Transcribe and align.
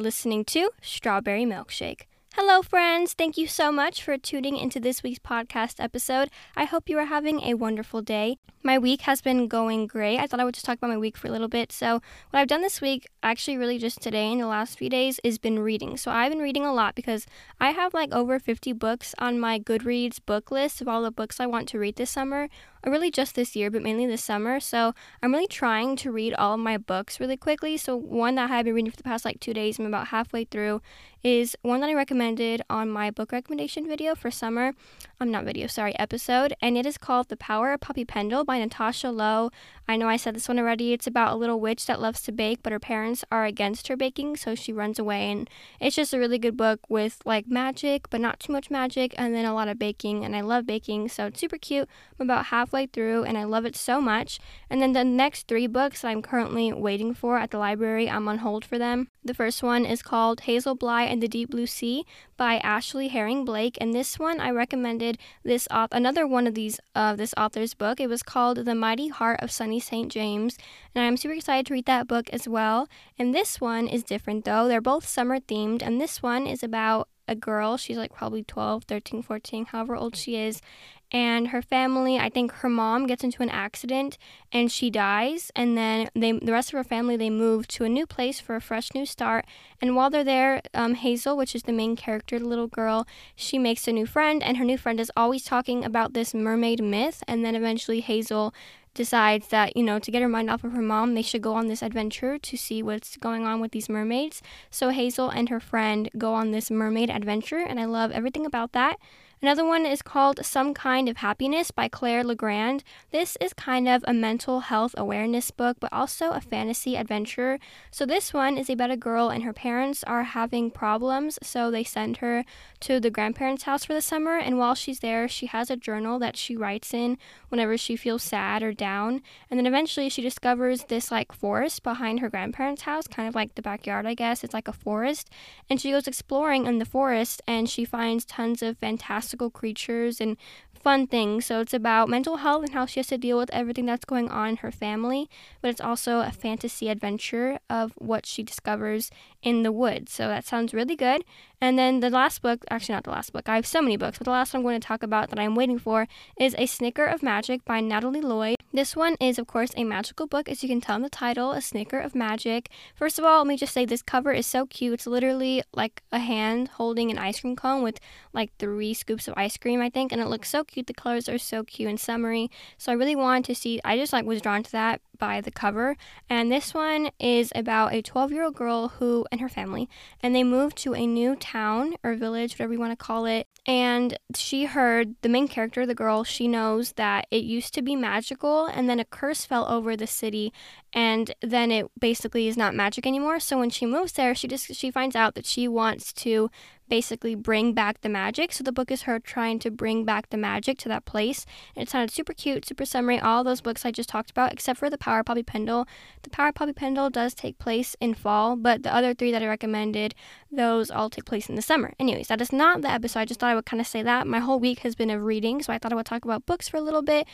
listening 0.00 0.44
to 0.46 0.70
Strawberry 0.80 1.44
Milkshake. 1.44 2.02
Hello, 2.34 2.62
friends. 2.62 3.14
Thank 3.14 3.36
you 3.36 3.48
so 3.48 3.72
much 3.72 4.02
for 4.02 4.16
tuning 4.16 4.56
into 4.56 4.78
this 4.78 5.02
week's 5.02 5.18
podcast 5.18 5.82
episode. 5.82 6.30
I 6.56 6.66
hope 6.66 6.88
you 6.88 6.96
are 6.98 7.06
having 7.06 7.40
a 7.40 7.54
wonderful 7.54 8.00
day. 8.00 8.36
My 8.62 8.78
week 8.78 9.02
has 9.02 9.20
been 9.20 9.48
going 9.48 9.86
great. 9.88 10.18
I 10.18 10.26
thought 10.26 10.38
I 10.38 10.44
would 10.44 10.54
just 10.54 10.66
talk 10.66 10.78
about 10.78 10.90
my 10.90 10.96
week 10.96 11.16
for 11.16 11.26
a 11.26 11.30
little 11.30 11.48
bit. 11.48 11.72
So, 11.72 11.94
what 12.30 12.40
I've 12.40 12.46
done 12.46 12.60
this 12.60 12.80
week, 12.80 13.08
actually, 13.22 13.56
really 13.56 13.78
just 13.78 14.00
today 14.00 14.30
in 14.30 14.38
the 14.38 14.46
last 14.46 14.78
few 14.78 14.88
days, 14.88 15.18
is 15.24 15.38
been 15.38 15.58
reading. 15.58 15.96
So, 15.96 16.10
I've 16.10 16.30
been 16.30 16.40
reading 16.40 16.64
a 16.64 16.72
lot 16.72 16.94
because 16.94 17.26
I 17.60 17.70
have 17.72 17.94
like 17.94 18.12
over 18.12 18.38
50 18.38 18.72
books 18.72 19.14
on 19.18 19.40
my 19.40 19.58
Goodreads 19.58 20.20
book 20.24 20.50
list 20.50 20.80
of 20.80 20.86
all 20.86 21.02
the 21.02 21.10
books 21.10 21.40
I 21.40 21.46
want 21.46 21.68
to 21.70 21.78
read 21.78 21.96
this 21.96 22.10
summer 22.10 22.48
really 22.86 23.10
just 23.10 23.34
this 23.34 23.56
year, 23.56 23.70
but 23.70 23.82
mainly 23.82 24.06
this 24.06 24.24
summer. 24.24 24.60
So 24.60 24.94
I'm 25.22 25.32
really 25.32 25.46
trying 25.46 25.96
to 25.96 26.12
read 26.12 26.34
all 26.34 26.54
of 26.54 26.60
my 26.60 26.78
books 26.78 27.20
really 27.20 27.36
quickly. 27.36 27.76
So 27.76 27.96
one 27.96 28.36
that 28.36 28.50
I've 28.50 28.64
been 28.64 28.74
reading 28.74 28.90
for 28.90 28.96
the 28.96 29.02
past 29.02 29.24
like 29.24 29.40
two 29.40 29.54
days, 29.54 29.78
I'm 29.78 29.86
about 29.86 30.08
halfway 30.08 30.44
through, 30.44 30.80
is 31.24 31.56
one 31.62 31.80
that 31.80 31.90
I 31.90 31.94
recommended 31.94 32.62
on 32.70 32.88
my 32.88 33.10
book 33.10 33.32
recommendation 33.32 33.88
video 33.88 34.14
for 34.14 34.30
summer. 34.30 34.72
I'm 35.20 35.28
um, 35.28 35.30
not 35.32 35.44
video, 35.44 35.66
sorry, 35.66 35.98
episode. 35.98 36.54
And 36.62 36.78
it 36.78 36.86
is 36.86 36.96
called 36.96 37.28
The 37.28 37.36
Power 37.36 37.72
of 37.72 37.80
Poppy 37.80 38.04
Pendle 38.04 38.44
by 38.44 38.58
Natasha 38.58 39.10
Lowe. 39.10 39.50
I 39.88 39.96
know 39.96 40.08
I 40.08 40.16
said 40.16 40.36
this 40.36 40.46
one 40.46 40.58
already. 40.58 40.92
It's 40.92 41.08
about 41.08 41.32
a 41.32 41.36
little 41.36 41.58
witch 41.58 41.86
that 41.86 42.00
loves 42.00 42.22
to 42.22 42.32
bake, 42.32 42.62
but 42.62 42.72
her 42.72 42.78
parents 42.78 43.24
are 43.32 43.44
against 43.44 43.88
her 43.88 43.96
baking, 43.96 44.36
so 44.36 44.54
she 44.54 44.72
runs 44.72 44.98
away. 44.98 45.30
And 45.30 45.50
it's 45.80 45.96
just 45.96 46.14
a 46.14 46.18
really 46.18 46.38
good 46.38 46.56
book 46.56 46.80
with 46.88 47.20
like 47.24 47.48
magic, 47.48 48.08
but 48.10 48.20
not 48.20 48.38
too 48.38 48.52
much 48.52 48.70
magic, 48.70 49.14
and 49.18 49.34
then 49.34 49.44
a 49.44 49.54
lot 49.54 49.66
of 49.68 49.78
baking. 49.78 50.24
And 50.24 50.36
I 50.36 50.40
love 50.42 50.66
baking, 50.66 51.08
so 51.08 51.26
it's 51.26 51.40
super 51.40 51.58
cute. 51.58 51.88
I'm 52.18 52.26
about 52.26 52.46
halfway 52.68 52.86
through, 52.86 53.24
and 53.24 53.38
I 53.38 53.44
love 53.44 53.64
it 53.64 53.74
so 53.74 53.98
much. 53.98 54.38
And 54.68 54.82
then 54.82 54.92
the 54.92 55.02
next 55.02 55.48
three 55.48 55.66
books 55.66 56.04
I'm 56.04 56.20
currently 56.20 56.70
waiting 56.70 57.14
for 57.14 57.38
at 57.38 57.50
the 57.50 57.56
library, 57.58 58.10
I'm 58.10 58.28
on 58.28 58.38
hold 58.38 58.62
for 58.62 58.76
them. 58.76 59.08
The 59.24 59.32
first 59.32 59.62
one 59.62 59.86
is 59.86 60.02
called 60.02 60.40
Hazel 60.40 60.74
Bly 60.74 61.04
and 61.04 61.22
the 61.22 61.28
Deep 61.28 61.50
Blue 61.50 61.66
Sea 61.66 62.04
by 62.36 62.58
Ashley 62.58 63.08
Herring 63.08 63.46
Blake, 63.46 63.78
and 63.80 63.94
this 63.94 64.18
one 64.18 64.38
I 64.38 64.50
recommended 64.50 65.16
this 65.42 65.66
author, 65.70 65.96
another 65.96 66.26
one 66.26 66.46
of 66.46 66.54
these 66.54 66.78
of 66.94 67.14
uh, 67.14 67.16
this 67.16 67.32
author's 67.38 67.72
book. 67.72 68.00
It 68.00 68.08
was 68.08 68.22
called 68.22 68.58
The 68.58 68.74
Mighty 68.74 69.08
Heart 69.08 69.40
of 69.40 69.50
Sunny 69.50 69.80
St. 69.80 70.12
James, 70.12 70.58
and 70.94 71.02
I'm 71.02 71.16
super 71.16 71.34
excited 71.34 71.66
to 71.66 71.74
read 71.74 71.86
that 71.86 72.06
book 72.06 72.28
as 72.34 72.46
well. 72.46 72.86
And 73.18 73.34
this 73.34 73.62
one 73.62 73.88
is 73.88 74.02
different 74.02 74.44
though. 74.44 74.68
They're 74.68 74.82
both 74.82 75.08
summer 75.08 75.40
themed, 75.40 75.82
and 75.82 75.98
this 75.98 76.22
one 76.22 76.46
is 76.46 76.62
about 76.62 77.08
a 77.26 77.34
girl. 77.34 77.76
She's 77.76 77.98
like 77.98 78.12
probably 78.12 78.42
12, 78.42 78.84
13, 78.84 79.22
14, 79.22 79.66
however 79.66 79.94
old 79.94 80.16
she 80.16 80.36
is 80.36 80.60
and 81.10 81.48
her 81.48 81.62
family 81.62 82.18
i 82.18 82.28
think 82.28 82.52
her 82.52 82.68
mom 82.68 83.06
gets 83.06 83.24
into 83.24 83.42
an 83.42 83.48
accident 83.48 84.18
and 84.52 84.70
she 84.70 84.90
dies 84.90 85.50
and 85.56 85.76
then 85.76 86.08
they 86.14 86.32
the 86.32 86.52
rest 86.52 86.68
of 86.68 86.76
her 86.76 86.84
family 86.84 87.16
they 87.16 87.30
move 87.30 87.66
to 87.66 87.84
a 87.84 87.88
new 87.88 88.06
place 88.06 88.40
for 88.40 88.56
a 88.56 88.60
fresh 88.60 88.92
new 88.94 89.06
start 89.06 89.44
and 89.80 89.96
while 89.96 90.10
they're 90.10 90.24
there 90.24 90.60
um, 90.74 90.94
hazel 90.94 91.36
which 91.36 91.54
is 91.54 91.62
the 91.62 91.72
main 91.72 91.96
character 91.96 92.38
the 92.38 92.44
little 92.44 92.66
girl 92.66 93.06
she 93.34 93.58
makes 93.58 93.88
a 93.88 93.92
new 93.92 94.06
friend 94.06 94.42
and 94.42 94.56
her 94.56 94.64
new 94.64 94.78
friend 94.78 95.00
is 95.00 95.10
always 95.16 95.44
talking 95.44 95.84
about 95.84 96.12
this 96.12 96.34
mermaid 96.34 96.82
myth 96.82 97.22
and 97.26 97.44
then 97.44 97.54
eventually 97.54 98.00
hazel 98.00 98.52
decides 98.98 99.46
that, 99.48 99.76
you 99.76 99.82
know, 99.84 100.00
to 100.00 100.10
get 100.10 100.22
her 100.22 100.28
mind 100.28 100.50
off 100.50 100.64
of 100.64 100.72
her 100.72 100.82
mom, 100.82 101.14
they 101.14 101.22
should 101.22 101.40
go 101.40 101.54
on 101.54 101.68
this 101.68 101.82
adventure 101.82 102.36
to 102.36 102.56
see 102.56 102.82
what's 102.82 103.16
going 103.16 103.46
on 103.46 103.60
with 103.60 103.70
these 103.70 103.88
mermaids. 103.88 104.42
So 104.70 104.88
Hazel 104.88 105.30
and 105.30 105.48
her 105.50 105.60
friend 105.60 106.10
go 106.18 106.34
on 106.34 106.50
this 106.50 106.68
mermaid 106.68 107.08
adventure, 107.08 107.58
and 107.58 107.78
I 107.78 107.84
love 107.84 108.10
everything 108.10 108.44
about 108.44 108.72
that. 108.72 108.98
Another 109.40 109.64
one 109.64 109.86
is 109.86 110.02
called 110.02 110.44
Some 110.44 110.74
Kind 110.74 111.08
of 111.08 111.18
Happiness 111.18 111.70
by 111.70 111.86
Claire 111.86 112.24
Legrand. 112.24 112.82
This 113.12 113.36
is 113.40 113.52
kind 113.52 113.88
of 113.88 114.04
a 114.04 114.12
mental 114.12 114.60
health 114.60 114.96
awareness 114.98 115.52
book, 115.52 115.76
but 115.78 115.92
also 115.92 116.30
a 116.30 116.40
fantasy 116.40 116.96
adventure. 116.96 117.60
So, 117.92 118.04
this 118.04 118.34
one 118.34 118.58
is 118.58 118.68
about 118.68 118.90
a 118.90 118.96
girl 118.96 119.28
and 119.28 119.44
her 119.44 119.52
parents 119.52 120.02
are 120.02 120.24
having 120.24 120.72
problems, 120.72 121.38
so 121.40 121.70
they 121.70 121.84
send 121.84 122.16
her 122.16 122.44
to 122.80 122.98
the 122.98 123.10
grandparents' 123.10 123.62
house 123.62 123.84
for 123.84 123.94
the 123.94 124.02
summer. 124.02 124.36
And 124.38 124.58
while 124.58 124.74
she's 124.74 124.98
there, 124.98 125.28
she 125.28 125.46
has 125.46 125.70
a 125.70 125.76
journal 125.76 126.18
that 126.18 126.36
she 126.36 126.56
writes 126.56 126.92
in 126.92 127.16
whenever 127.48 127.78
she 127.78 127.94
feels 127.94 128.24
sad 128.24 128.64
or 128.64 128.72
down. 128.72 129.22
And 129.48 129.56
then 129.56 129.66
eventually, 129.66 130.08
she 130.08 130.20
discovers 130.20 130.82
this 130.88 131.12
like 131.12 131.30
forest 131.30 131.84
behind 131.84 132.18
her 132.18 132.28
grandparents' 132.28 132.82
house, 132.82 133.06
kind 133.06 133.28
of 133.28 133.36
like 133.36 133.54
the 133.54 133.62
backyard, 133.62 134.04
I 134.04 134.14
guess. 134.14 134.42
It's 134.42 134.54
like 134.54 134.66
a 134.66 134.72
forest. 134.72 135.30
And 135.70 135.80
she 135.80 135.92
goes 135.92 136.08
exploring 136.08 136.66
in 136.66 136.78
the 136.78 136.84
forest 136.84 137.40
and 137.46 137.70
she 137.70 137.84
finds 137.84 138.24
tons 138.24 138.62
of 138.62 138.78
fantastic 138.78 139.27
fantastical 139.28 139.50
creatures 139.50 140.20
and 140.20 140.36
fun 140.72 141.06
things. 141.06 141.44
So 141.44 141.60
it's 141.60 141.74
about 141.74 142.08
mental 142.08 142.38
health 142.38 142.64
and 142.64 142.72
how 142.72 142.86
she 142.86 143.00
has 143.00 143.08
to 143.08 143.18
deal 143.18 143.36
with 143.36 143.50
everything 143.50 143.86
that's 143.86 144.04
going 144.04 144.30
on 144.30 144.50
in 144.50 144.56
her 144.58 144.70
family, 144.70 145.28
but 145.60 145.68
it's 145.70 145.80
also 145.80 146.20
a 146.20 146.30
fantasy 146.30 146.88
adventure 146.88 147.58
of 147.68 147.92
what 147.96 148.24
she 148.26 148.42
discovers 148.42 149.10
in 149.42 149.64
the 149.64 149.72
woods. 149.72 150.12
So 150.12 150.28
that 150.28 150.46
sounds 150.46 150.72
really 150.72 150.96
good. 150.96 151.24
And 151.60 151.78
then 151.78 152.00
the 152.00 152.10
last 152.10 152.42
book, 152.42 152.64
actually 152.70 152.94
not 152.94 153.04
the 153.04 153.10
last 153.10 153.32
book, 153.32 153.48
I 153.48 153.56
have 153.56 153.66
so 153.66 153.82
many 153.82 153.96
books, 153.96 154.18
but 154.18 154.24
the 154.24 154.30
last 154.30 154.54
one 154.54 154.60
I'm 154.60 154.64
going 154.64 154.80
to 154.80 154.86
talk 154.86 155.02
about 155.02 155.30
that 155.30 155.38
I'm 155.38 155.56
waiting 155.56 155.78
for 155.78 156.06
is 156.38 156.54
A 156.56 156.66
Snicker 156.66 157.04
of 157.04 157.22
Magic 157.22 157.64
by 157.64 157.80
Natalie 157.80 158.22
Lloyd. 158.22 158.57
This 158.70 158.94
one 158.94 159.16
is, 159.18 159.38
of 159.38 159.46
course, 159.46 159.70
a 159.78 159.84
magical 159.84 160.26
book, 160.26 160.46
as 160.46 160.62
you 160.62 160.68
can 160.68 160.82
tell 160.82 160.96
in 160.96 161.02
the 161.02 161.08
title, 161.08 161.52
A 161.52 161.60
Snicker 161.62 161.98
of 161.98 162.14
Magic. 162.14 162.68
First 162.94 163.18
of 163.18 163.24
all, 163.24 163.38
let 163.38 163.46
me 163.46 163.56
just 163.56 163.72
say 163.72 163.86
this 163.86 164.02
cover 164.02 164.30
is 164.30 164.46
so 164.46 164.66
cute. 164.66 164.92
It's 164.92 165.06
literally 165.06 165.62
like 165.72 166.02
a 166.12 166.18
hand 166.18 166.68
holding 166.74 167.10
an 167.10 167.16
ice 167.16 167.40
cream 167.40 167.56
cone 167.56 167.82
with 167.82 167.98
like 168.34 168.50
three 168.58 168.92
scoops 168.92 169.26
of 169.26 169.32
ice 169.38 169.56
cream, 169.56 169.80
I 169.80 169.88
think, 169.88 170.12
and 170.12 170.20
it 170.20 170.28
looks 170.28 170.50
so 170.50 170.64
cute. 170.64 170.86
The 170.86 170.92
colors 170.92 171.30
are 171.30 171.38
so 171.38 171.64
cute 171.64 171.88
and 171.88 171.98
summery. 171.98 172.50
So 172.76 172.92
I 172.92 172.94
really 172.94 173.16
wanted 173.16 173.46
to 173.46 173.54
see, 173.54 173.80
I 173.86 173.96
just 173.96 174.12
like 174.12 174.26
was 174.26 174.42
drawn 174.42 174.62
to 174.62 174.72
that 174.72 175.00
by 175.18 175.40
the 175.40 175.50
cover. 175.50 175.96
And 176.28 176.52
this 176.52 176.74
one 176.74 177.08
is 177.18 177.50
about 177.54 177.94
a 177.94 178.02
12 178.02 178.32
year 178.32 178.44
old 178.44 178.54
girl 178.54 178.88
who 178.88 179.26
and 179.32 179.40
her 179.40 179.48
family, 179.48 179.88
and 180.22 180.34
they 180.34 180.44
moved 180.44 180.76
to 180.78 180.94
a 180.94 181.06
new 181.06 181.36
town 181.36 181.94
or 182.04 182.14
village, 182.16 182.52
whatever 182.52 182.74
you 182.74 182.78
want 182.80 182.92
to 182.92 183.02
call 183.02 183.24
it. 183.24 183.47
And 183.68 184.18
she 184.34 184.64
heard 184.64 185.14
the 185.20 185.28
main 185.28 185.46
character, 185.46 185.84
the 185.84 185.94
girl, 185.94 186.24
she 186.24 186.48
knows 186.48 186.92
that 186.92 187.26
it 187.30 187.44
used 187.44 187.74
to 187.74 187.82
be 187.82 187.96
magical, 187.96 188.64
and 188.64 188.88
then 188.88 188.98
a 188.98 189.04
curse 189.04 189.44
fell 189.44 189.68
over 189.68 189.94
the 189.94 190.06
city, 190.06 190.54
and 190.94 191.34
then 191.42 191.70
it 191.70 191.86
basically 192.00 192.48
is 192.48 192.56
not 192.56 192.74
magic 192.74 193.06
anymore. 193.06 193.38
So 193.40 193.58
when 193.58 193.68
she 193.68 193.84
moves 193.84 194.12
there, 194.12 194.34
she 194.34 194.48
just 194.48 194.74
she 194.74 194.90
finds 194.90 195.14
out 195.14 195.34
that 195.34 195.44
she 195.44 195.68
wants 195.68 196.14
to 196.14 196.50
basically 196.88 197.34
bring 197.34 197.72
back 197.72 198.00
the 198.00 198.08
magic. 198.08 198.52
So 198.52 198.64
the 198.64 198.72
book 198.72 198.90
is 198.90 199.02
her 199.02 199.18
trying 199.18 199.58
to 199.60 199.70
bring 199.70 200.04
back 200.04 200.30
the 200.30 200.36
magic 200.36 200.78
to 200.78 200.88
that 200.88 201.04
place. 201.04 201.46
And 201.74 201.82
it 201.82 201.90
sounded 201.90 202.10
super 202.10 202.32
cute, 202.32 202.66
super 202.66 202.84
summery, 202.84 203.20
all 203.20 203.44
those 203.44 203.60
books 203.60 203.84
I 203.84 203.90
just 203.90 204.08
talked 204.08 204.30
about, 204.30 204.52
except 204.52 204.78
for 204.78 204.90
The 204.90 204.98
Power 204.98 205.22
Poppy 205.22 205.42
Pendle. 205.42 205.86
The 206.22 206.30
Power 206.30 206.52
Poppy 206.52 206.72
Pendle 206.72 207.10
does 207.10 207.34
take 207.34 207.58
place 207.58 207.96
in 208.00 208.14
fall, 208.14 208.56
but 208.56 208.82
the 208.82 208.94
other 208.94 209.14
three 209.14 209.32
that 209.32 209.42
I 209.42 209.46
recommended, 209.46 210.14
those 210.50 210.90
all 210.90 211.10
take 211.10 211.24
place 211.24 211.48
in 211.48 211.54
the 211.54 211.62
summer. 211.62 211.92
Anyways, 211.98 212.28
that 212.28 212.40
is 212.40 212.52
not 212.52 212.82
the 212.82 212.90
episode. 212.90 213.20
I 213.20 213.24
just 213.24 213.40
thought 213.40 213.50
I 213.50 213.54
would 213.54 213.66
kind 213.66 213.80
of 213.80 213.86
say 213.86 214.02
that. 214.02 214.26
My 214.26 214.40
whole 214.40 214.58
week 214.58 214.80
has 214.80 214.94
been 214.94 215.10
of 215.10 215.22
reading, 215.22 215.62
so 215.62 215.72
I 215.72 215.78
thought 215.78 215.92
I 215.92 215.96
would 215.96 216.06
talk 216.06 216.24
about 216.24 216.46
books 216.46 216.68
for 216.68 216.76
a 216.76 216.82
little 216.82 217.02
bit 217.02 217.26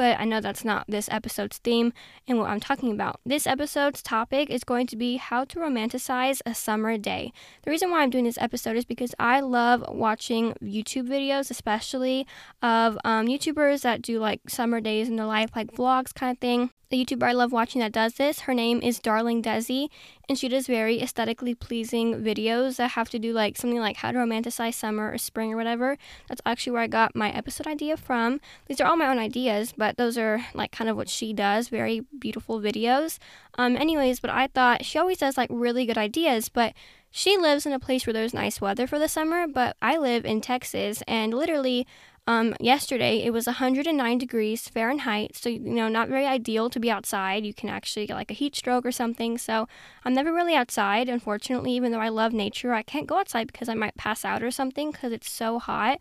but 0.00 0.18
I 0.18 0.24
know 0.24 0.40
that's 0.40 0.64
not 0.64 0.86
this 0.88 1.10
episode's 1.10 1.58
theme 1.58 1.92
and 2.26 2.38
what 2.38 2.48
I'm 2.48 2.58
talking 2.58 2.90
about. 2.90 3.20
This 3.26 3.46
episode's 3.46 4.00
topic 4.00 4.48
is 4.48 4.64
going 4.64 4.86
to 4.86 4.96
be 4.96 5.18
how 5.18 5.44
to 5.44 5.58
romanticize 5.58 6.40
a 6.46 6.54
summer 6.54 6.96
day. 6.96 7.34
The 7.64 7.70
reason 7.70 7.90
why 7.90 8.00
I'm 8.00 8.08
doing 8.08 8.24
this 8.24 8.38
episode 8.38 8.78
is 8.78 8.86
because 8.86 9.14
I 9.18 9.40
love 9.40 9.84
watching 9.90 10.54
YouTube 10.62 11.06
videos, 11.06 11.50
especially 11.50 12.26
of 12.62 12.96
um, 13.04 13.26
YouTubers 13.26 13.82
that 13.82 14.00
do 14.00 14.18
like 14.18 14.40
summer 14.48 14.80
days 14.80 15.10
in 15.10 15.16
their 15.16 15.26
life, 15.26 15.50
like 15.54 15.70
vlogs 15.72 16.14
kind 16.14 16.34
of 16.34 16.40
thing 16.40 16.70
the 16.90 17.04
YouTuber 17.04 17.22
I 17.22 17.32
love 17.32 17.52
watching 17.52 17.80
that 17.80 17.92
does 17.92 18.14
this. 18.14 18.40
Her 18.40 18.54
name 18.54 18.80
is 18.82 18.98
Darling 18.98 19.42
Desi, 19.42 19.88
and 20.28 20.36
she 20.36 20.48
does 20.48 20.66
very 20.66 21.00
aesthetically 21.00 21.54
pleasing 21.54 22.16
videos 22.16 22.76
that 22.76 22.92
have 22.92 23.08
to 23.10 23.18
do 23.18 23.32
like 23.32 23.56
something 23.56 23.78
like 23.78 23.98
how 23.98 24.10
to 24.10 24.18
romanticize 24.18 24.74
summer 24.74 25.12
or 25.12 25.16
spring 25.16 25.52
or 25.52 25.56
whatever. 25.56 25.96
That's 26.28 26.42
actually 26.44 26.72
where 26.72 26.82
I 26.82 26.88
got 26.88 27.14
my 27.14 27.30
episode 27.30 27.68
idea 27.68 27.96
from. 27.96 28.40
These 28.66 28.80
are 28.80 28.88
all 28.88 28.96
my 28.96 29.06
own 29.06 29.18
ideas, 29.18 29.72
but 29.76 29.98
those 29.98 30.18
are 30.18 30.44
like 30.52 30.72
kind 30.72 30.90
of 30.90 30.96
what 30.96 31.08
she 31.08 31.32
does. 31.32 31.68
Very 31.68 32.02
beautiful 32.18 32.60
videos. 32.60 33.18
Um, 33.56 33.76
anyways, 33.76 34.18
but 34.18 34.30
I 34.30 34.48
thought 34.48 34.84
she 34.84 34.98
always 34.98 35.18
does 35.18 35.36
like 35.36 35.48
really 35.52 35.86
good 35.86 35.98
ideas, 35.98 36.48
but 36.48 36.74
she 37.10 37.36
lives 37.36 37.66
in 37.66 37.72
a 37.72 37.80
place 37.80 38.06
where 38.06 38.14
there's 38.14 38.34
nice 38.34 38.60
weather 38.60 38.86
for 38.86 38.98
the 38.98 39.08
summer, 39.08 39.46
but 39.46 39.76
I 39.82 39.96
live 39.96 40.24
in 40.24 40.40
Texas 40.40 41.02
and 41.08 41.34
literally 41.34 41.86
um, 42.26 42.54
yesterday 42.60 43.24
it 43.24 43.32
was 43.32 43.46
109 43.46 44.18
degrees 44.18 44.68
Fahrenheit, 44.68 45.34
so 45.34 45.48
you 45.48 45.58
know 45.58 45.88
not 45.88 46.08
very 46.08 46.26
ideal 46.26 46.70
to 46.70 46.78
be 46.78 46.90
outside. 46.90 47.44
You 47.44 47.54
can 47.54 47.68
actually 47.68 48.06
get 48.06 48.14
like 48.14 48.30
a 48.30 48.34
heat 48.34 48.54
stroke 48.54 48.86
or 48.86 48.92
something. 48.92 49.36
So 49.36 49.66
I'm 50.04 50.14
never 50.14 50.32
really 50.32 50.54
outside. 50.54 51.08
Unfortunately, 51.08 51.72
even 51.72 51.90
though 51.90 51.98
I 51.98 52.08
love 52.08 52.32
nature, 52.32 52.72
I 52.72 52.82
can't 52.82 53.08
go 53.08 53.18
outside 53.18 53.48
because 53.48 53.68
I 53.68 53.74
might 53.74 53.96
pass 53.96 54.24
out 54.24 54.44
or 54.44 54.50
something 54.52 54.92
because 54.92 55.12
it's 55.12 55.30
so 55.30 55.58
hot. 55.58 55.98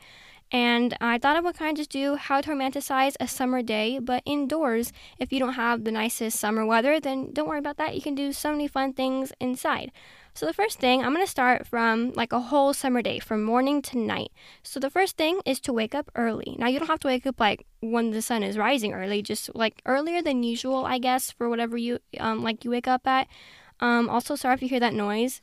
And 0.52 0.98
I 1.00 1.20
thought 1.20 1.36
I 1.36 1.42
would 1.42 1.56
kind 1.56 1.72
of 1.72 1.78
just 1.78 1.92
do 1.92 2.16
how 2.16 2.42
to 2.42 2.50
romanticize 2.50 3.16
a 3.20 3.28
summer 3.28 3.62
day, 3.62 4.00
but 4.00 4.24
indoors. 4.26 4.92
If 5.20 5.32
you 5.32 5.40
don't 5.40 5.54
have 5.54 5.84
the 5.84 5.92
nicest 5.92 6.40
summer 6.40 6.66
weather, 6.66 7.00
then 7.00 7.32
don't 7.34 7.48
worry 7.48 7.60
about 7.60 7.78
that. 7.78 7.96
You 7.96 8.02
can 8.02 8.16
do 8.16 8.34
so 8.34 8.52
many 8.52 8.68
fun 8.68 8.94
things 8.94 9.32
inside. 9.40 9.92
So 10.34 10.46
the 10.46 10.54
first 10.54 10.80
thing, 10.80 11.04
I'm 11.04 11.14
going 11.14 11.26
to 11.26 11.30
start 11.30 11.68
from 11.68 12.14
like 12.14 12.32
a 12.32 12.40
whole 12.40 12.74
summer 12.74 13.02
day, 13.02 13.20
from 13.20 13.44
morning 13.44 13.82
to 13.84 13.98
night. 13.98 14.32
So 14.64 14.80
the 14.80 14.90
first 14.90 15.18
thing 15.18 15.42
is 15.46 15.60
to 15.62 15.74
wake 15.74 15.94
up 15.94 16.10
early. 16.16 16.56
Now 16.58 16.68
you 16.68 16.80
don't 16.80 16.88
have 16.88 17.00
to 17.02 17.08
wake 17.08 17.28
up 17.28 17.40
like 17.40 17.66
when 17.82 18.12
the 18.12 18.22
sun 18.22 18.42
is 18.42 18.58
rising 18.58 18.94
early, 18.94 19.22
just 19.22 19.54
like 19.54 19.82
earlier 19.86 20.22
than 20.22 20.44
usual, 20.44 20.86
I 20.86 20.98
guess, 20.98 21.30
for 21.32 21.50
whatever 21.50 21.78
you 21.78 22.00
um 22.20 22.42
like 22.42 22.64
you 22.64 22.72
wake 22.72 22.88
up 22.88 23.06
at. 23.06 23.28
Um, 23.80 24.10
also, 24.10 24.36
sorry 24.36 24.56
if 24.56 24.62
you 24.62 24.70
hear 24.70 24.80
that 24.80 24.94
noise. 24.94 25.42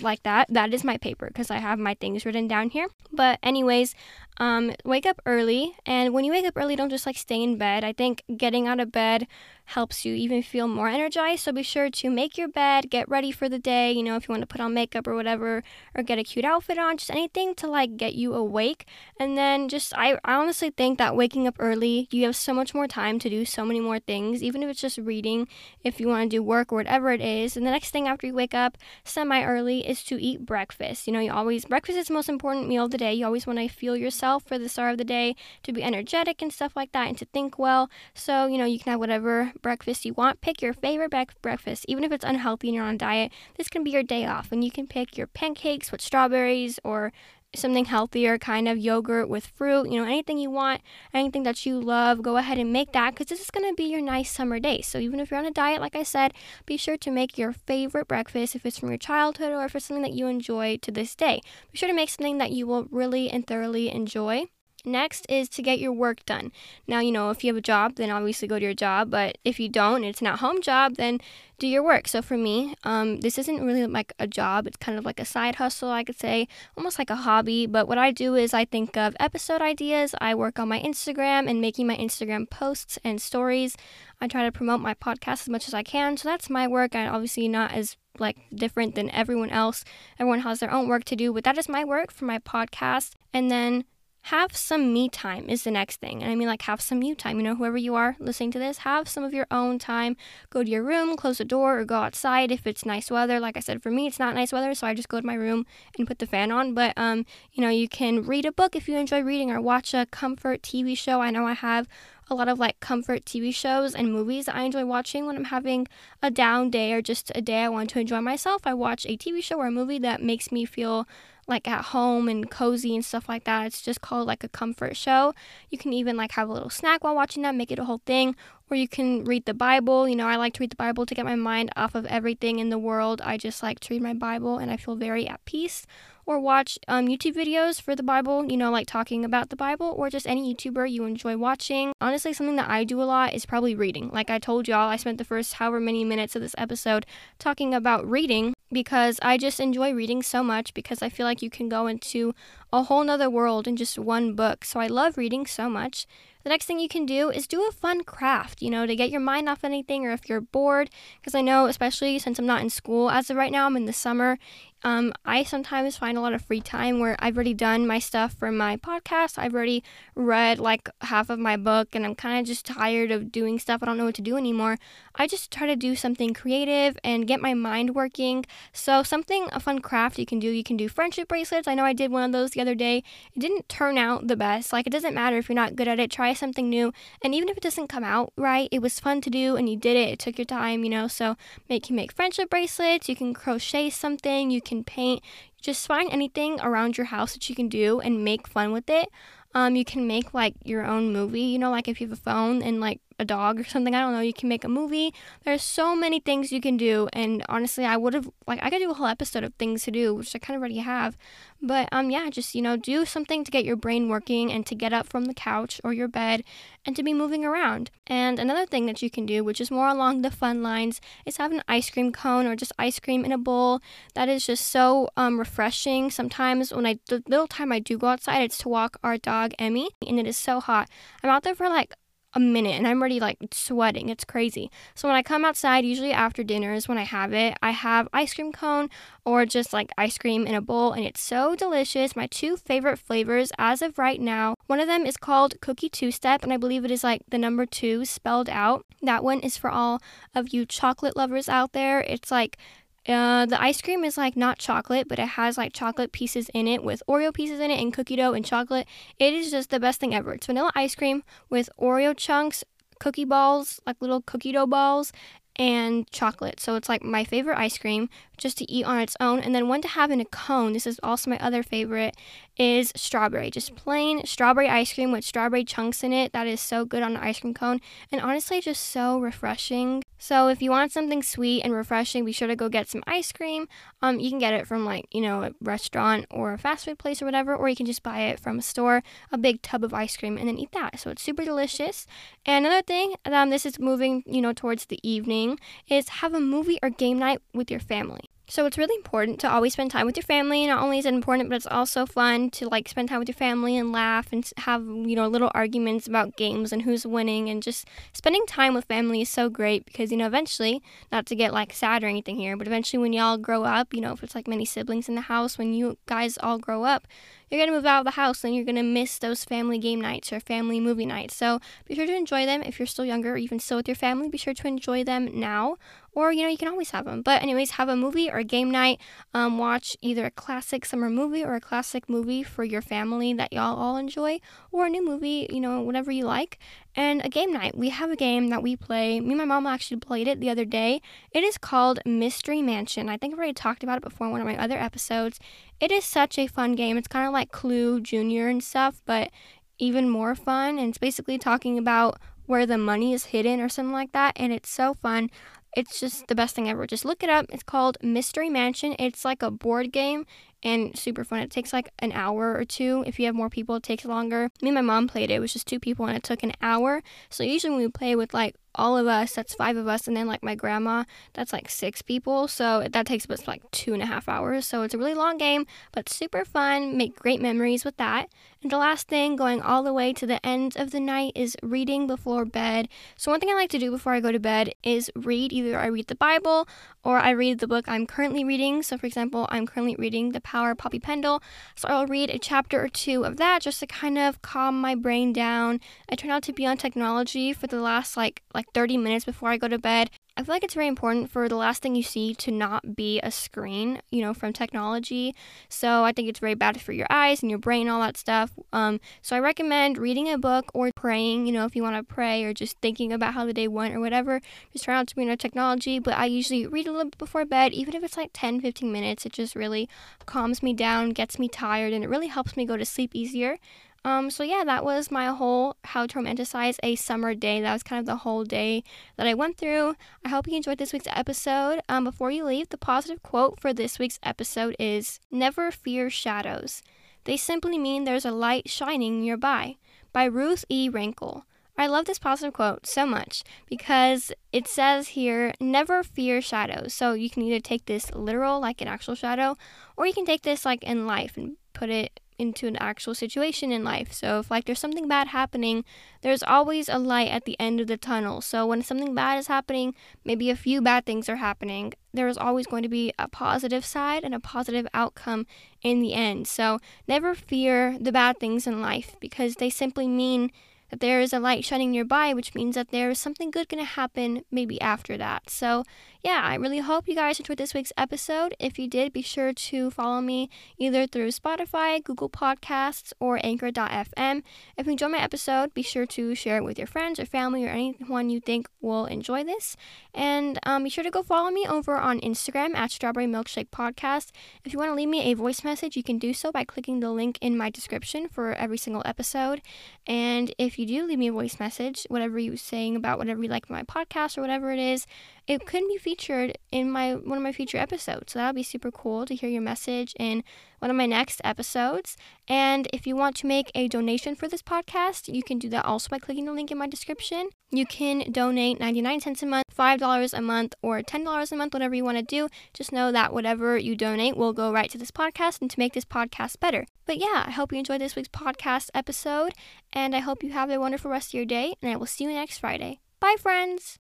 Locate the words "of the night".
380.76-381.32